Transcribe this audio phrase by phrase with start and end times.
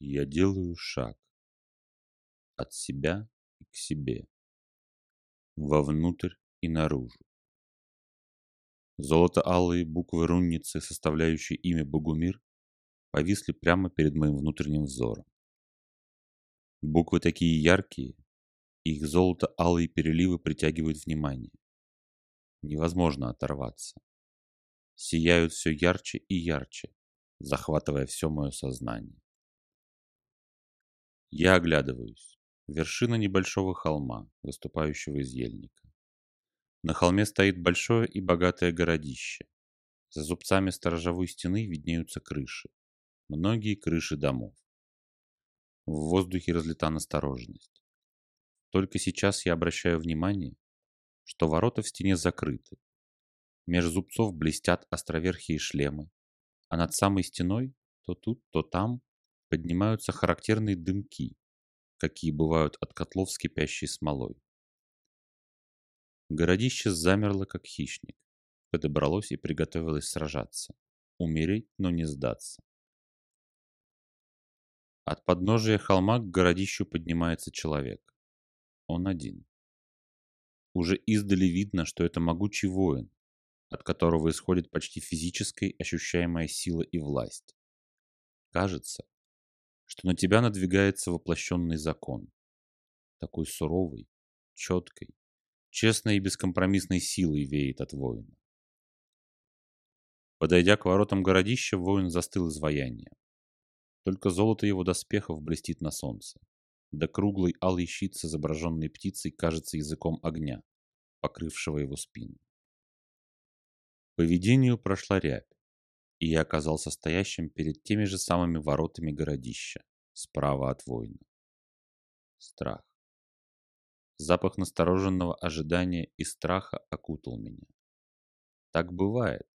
[0.00, 1.18] Я делаю шаг
[2.56, 3.28] от себя
[3.60, 4.26] и к себе,
[5.56, 7.18] вовнутрь и наружу.
[8.98, 12.40] Золото-алые буквы рунницы, составляющие имя Богумир,
[13.10, 15.24] повисли прямо перед моим внутренним взором.
[16.80, 18.14] Буквы такие яркие,
[18.84, 21.52] их золото-алые переливы притягивают внимание.
[22.62, 24.00] Невозможно оторваться.
[24.94, 26.92] Сияют все ярче и ярче,
[27.40, 29.20] захватывая все мое сознание.
[31.30, 32.38] Я оглядываюсь.
[32.66, 35.90] Вершина небольшого холма, выступающего из ельника.
[36.82, 39.46] На холме стоит большое и богатое городище.
[40.10, 42.70] За зубцами сторожевой стены виднеются крыши.
[43.28, 44.54] Многие крыши домов.
[45.86, 47.82] В воздухе разлита настороженность.
[48.70, 50.56] Только сейчас я обращаю внимание,
[51.24, 52.78] что ворота в стене закрыты.
[53.66, 56.10] Меж зубцов блестят островерхие шлемы,
[56.68, 59.02] а над самой стеной то тут, то там
[59.48, 61.36] поднимаются характерные дымки,
[61.98, 64.40] какие бывают от котлов с кипящей смолой.
[66.28, 68.16] Городище замерло, как хищник,
[68.70, 70.74] подобралось и приготовилось сражаться,
[71.18, 72.62] умереть, но не сдаться.
[75.04, 78.14] От подножия холма к городищу поднимается человек.
[78.86, 79.46] Он один.
[80.74, 83.10] Уже издали видно, что это могучий воин,
[83.70, 87.56] от которого исходит почти физическая ощущаемая сила и власть.
[88.50, 89.04] Кажется,
[89.88, 92.30] что на тебя надвигается воплощенный закон.
[93.18, 94.06] Такой суровый,
[94.54, 95.08] четкой,
[95.70, 98.36] честной и бескомпромиссной силой веет от воина.
[100.36, 103.12] Подойдя к воротам городища, воин застыл изваянием.
[104.04, 106.38] Только золото его доспехов блестит на солнце.
[106.92, 110.62] Да круглый алый щит с изображенной птицей кажется языком огня,
[111.20, 112.36] покрывшего его спину.
[114.16, 115.57] По видению прошла рябь
[116.18, 121.18] и я оказался стоящим перед теми же самыми воротами городища, справа от воина.
[122.38, 122.82] Страх.
[124.18, 127.66] Запах настороженного ожидания и страха окутал меня.
[128.72, 129.48] Так бывает,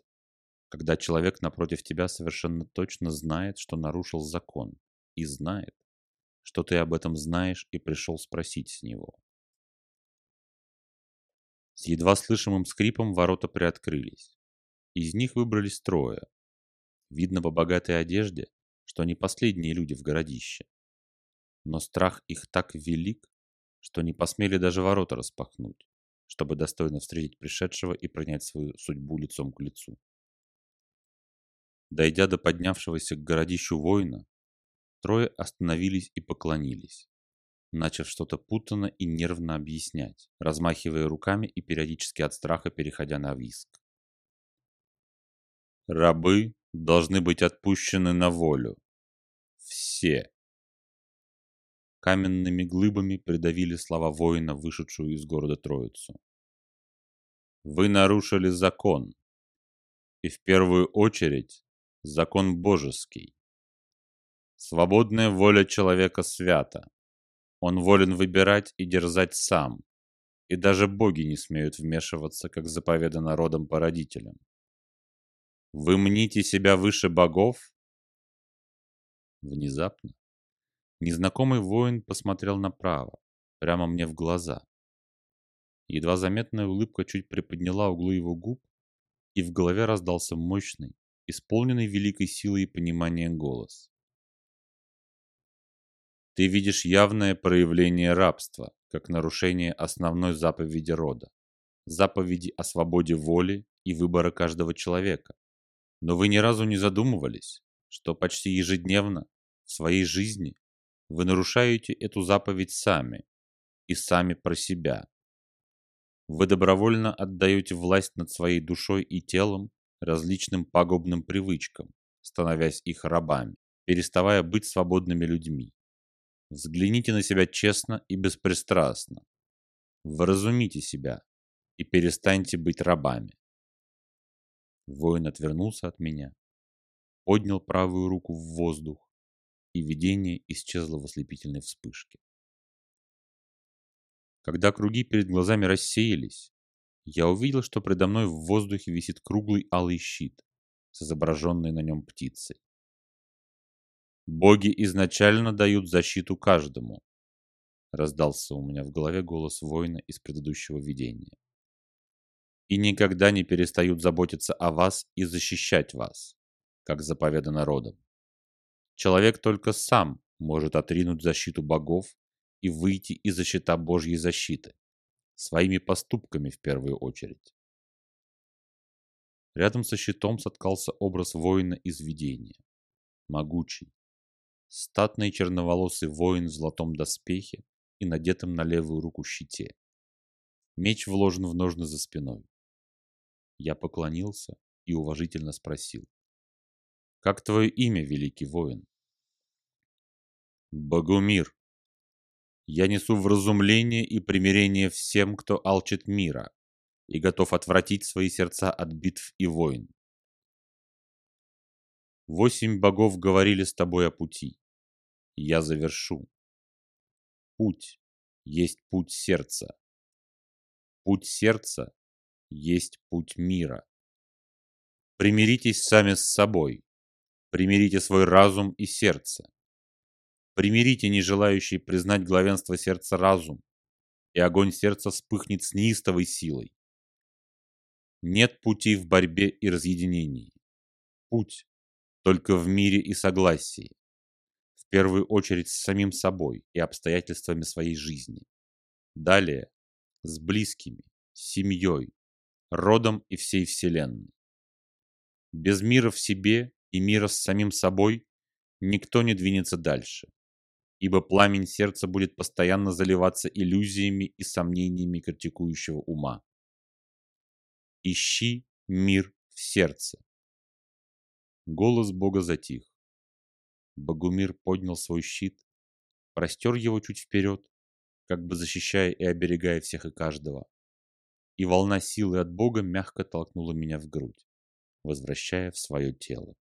[0.68, 4.78] когда человек напротив тебя совершенно точно знает, что нарушил закон,
[5.14, 5.74] и знает,
[6.42, 9.18] что ты об этом знаешь и пришел спросить с него.
[11.74, 14.38] С едва слышимым скрипом ворота приоткрылись.
[14.94, 16.22] Из них выбрались трое,
[17.12, 18.46] Видно по богатой одежде,
[18.84, 20.64] что они последние люди в городище.
[21.62, 23.30] Но страх их так велик,
[23.80, 25.86] что не посмели даже ворота распахнуть,
[26.26, 29.98] чтобы достойно встретить пришедшего и принять свою судьбу лицом к лицу.
[31.90, 34.24] Дойдя до поднявшегося к городищу воина,
[35.02, 37.10] трое остановились и поклонились,
[37.72, 43.68] начав что-то путанно и нервно объяснять, размахивая руками и периодически от страха переходя на виск.
[45.86, 48.76] Рабы должны быть отпущены на волю.
[49.58, 50.30] Все.
[52.00, 56.20] Каменными глыбами придавили слова воина, вышедшую из города Троицу.
[57.64, 59.14] Вы нарушили закон.
[60.22, 61.64] И в первую очередь
[62.02, 63.34] закон божеский.
[64.56, 66.88] Свободная воля человека свята.
[67.60, 69.80] Он волен выбирать и дерзать сам.
[70.48, 74.38] И даже боги не смеют вмешиваться, как заповедано родом-породителям.
[75.72, 77.72] Вы мните себя выше богов?
[79.42, 80.14] Внезапно
[81.02, 83.18] незнакомый воин посмотрел направо,
[83.58, 84.64] прямо мне в глаза.
[85.88, 88.62] Едва заметная улыбка чуть приподняла углы его губ,
[89.34, 90.94] и в голове раздался мощный,
[91.26, 93.90] исполненный великой силой и пониманием голос.
[96.34, 101.30] Ты видишь явное проявление рабства, как нарушение основной заповеди рода,
[101.84, 105.34] заповеди о свободе воли и выбора каждого человека.
[106.02, 109.24] Но вы ни разу не задумывались, что почти ежедневно
[109.64, 110.56] в своей жизни
[111.08, 113.24] вы нарушаете эту заповедь сами
[113.86, 115.06] и сами про себя.
[116.26, 119.70] Вы добровольно отдаете власть над своей душой и телом
[120.00, 121.90] различным пагубным привычкам,
[122.20, 125.72] становясь их рабами, переставая быть свободными людьми.
[126.50, 129.22] Взгляните на себя честно и беспристрастно.
[130.02, 131.22] Вразумите себя
[131.76, 133.34] и перестаньте быть рабами.
[134.86, 136.34] Воин отвернулся от меня,
[137.24, 139.08] поднял правую руку в воздух,
[139.72, 142.18] и видение исчезло в ослепительной вспышке.
[144.42, 146.52] Когда круги перед глазами рассеялись,
[147.04, 150.40] я увидел, что предо мной в воздухе висит круглый алый щит
[150.90, 152.60] с изображенной на нем птицей.
[154.26, 157.00] «Боги изначально дают защиту каждому»,—
[157.92, 161.36] раздался у меня в голове голос воина из предыдущего видения
[162.68, 166.36] и никогда не перестают заботиться о вас и защищать вас,
[166.84, 167.98] как заповедано родом.
[168.94, 172.16] Человек только сам может отринуть защиту богов
[172.60, 174.74] и выйти из-за щита Божьей защиты,
[175.34, 177.54] своими поступками в первую очередь.
[179.54, 182.64] Рядом со щитом соткался образ воина из видения.
[183.28, 183.92] Могучий,
[184.68, 187.64] статный черноволосый воин в золотом доспехе
[187.98, 189.74] и надетом на левую руку щите.
[190.76, 192.46] Меч вложен в ножны за спиной.
[193.64, 194.56] Я поклонился
[194.86, 196.04] и уважительно спросил.
[197.20, 198.88] «Как твое имя, великий воин?»
[200.72, 201.54] «Богумир.
[202.66, 206.52] Я несу вразумление и примирение всем, кто алчит мира
[207.06, 209.88] и готов отвратить свои сердца от битв и войн.
[212.26, 214.58] Восемь богов говорили с тобой о пути.
[215.36, 216.28] Я завершу.
[217.56, 218.00] Путь
[218.44, 219.78] есть путь сердца.
[221.04, 221.94] Путь сердца
[222.52, 223.84] есть путь мира.
[225.16, 226.82] Примиритесь сами с собой.
[227.50, 229.44] Примирите свой разум и сердце.
[230.54, 233.60] Примирите не желающий признать главенство сердца разум,
[234.34, 236.72] и огонь сердца вспыхнет с неистовой силой.
[238.22, 240.52] Нет пути в борьбе и разъединении.
[241.28, 241.66] Путь
[242.22, 243.90] только в мире и согласии.
[244.74, 248.42] В первую очередь с самим собой и обстоятельствами своей жизни.
[249.14, 249.70] Далее
[250.22, 251.02] с близкими,
[251.32, 252.12] семьей,
[252.72, 254.30] родом и всей Вселенной.
[255.52, 258.26] Без мира в себе и мира с самим собой
[258.80, 260.28] никто не двинется дальше,
[260.98, 266.42] ибо пламень сердца будет постоянно заливаться иллюзиями и сомнениями критикующего ума.
[268.02, 270.18] Ищи мир в сердце.
[271.66, 272.90] Голос Бога затих.
[273.96, 275.60] Богумир поднял свой щит,
[276.32, 277.62] простер его чуть вперед,
[278.28, 280.66] как бы защищая и оберегая всех и каждого,
[281.56, 284.46] и волна силы от Бога мягко толкнула меня в грудь,
[285.04, 286.54] возвращая в свое тело.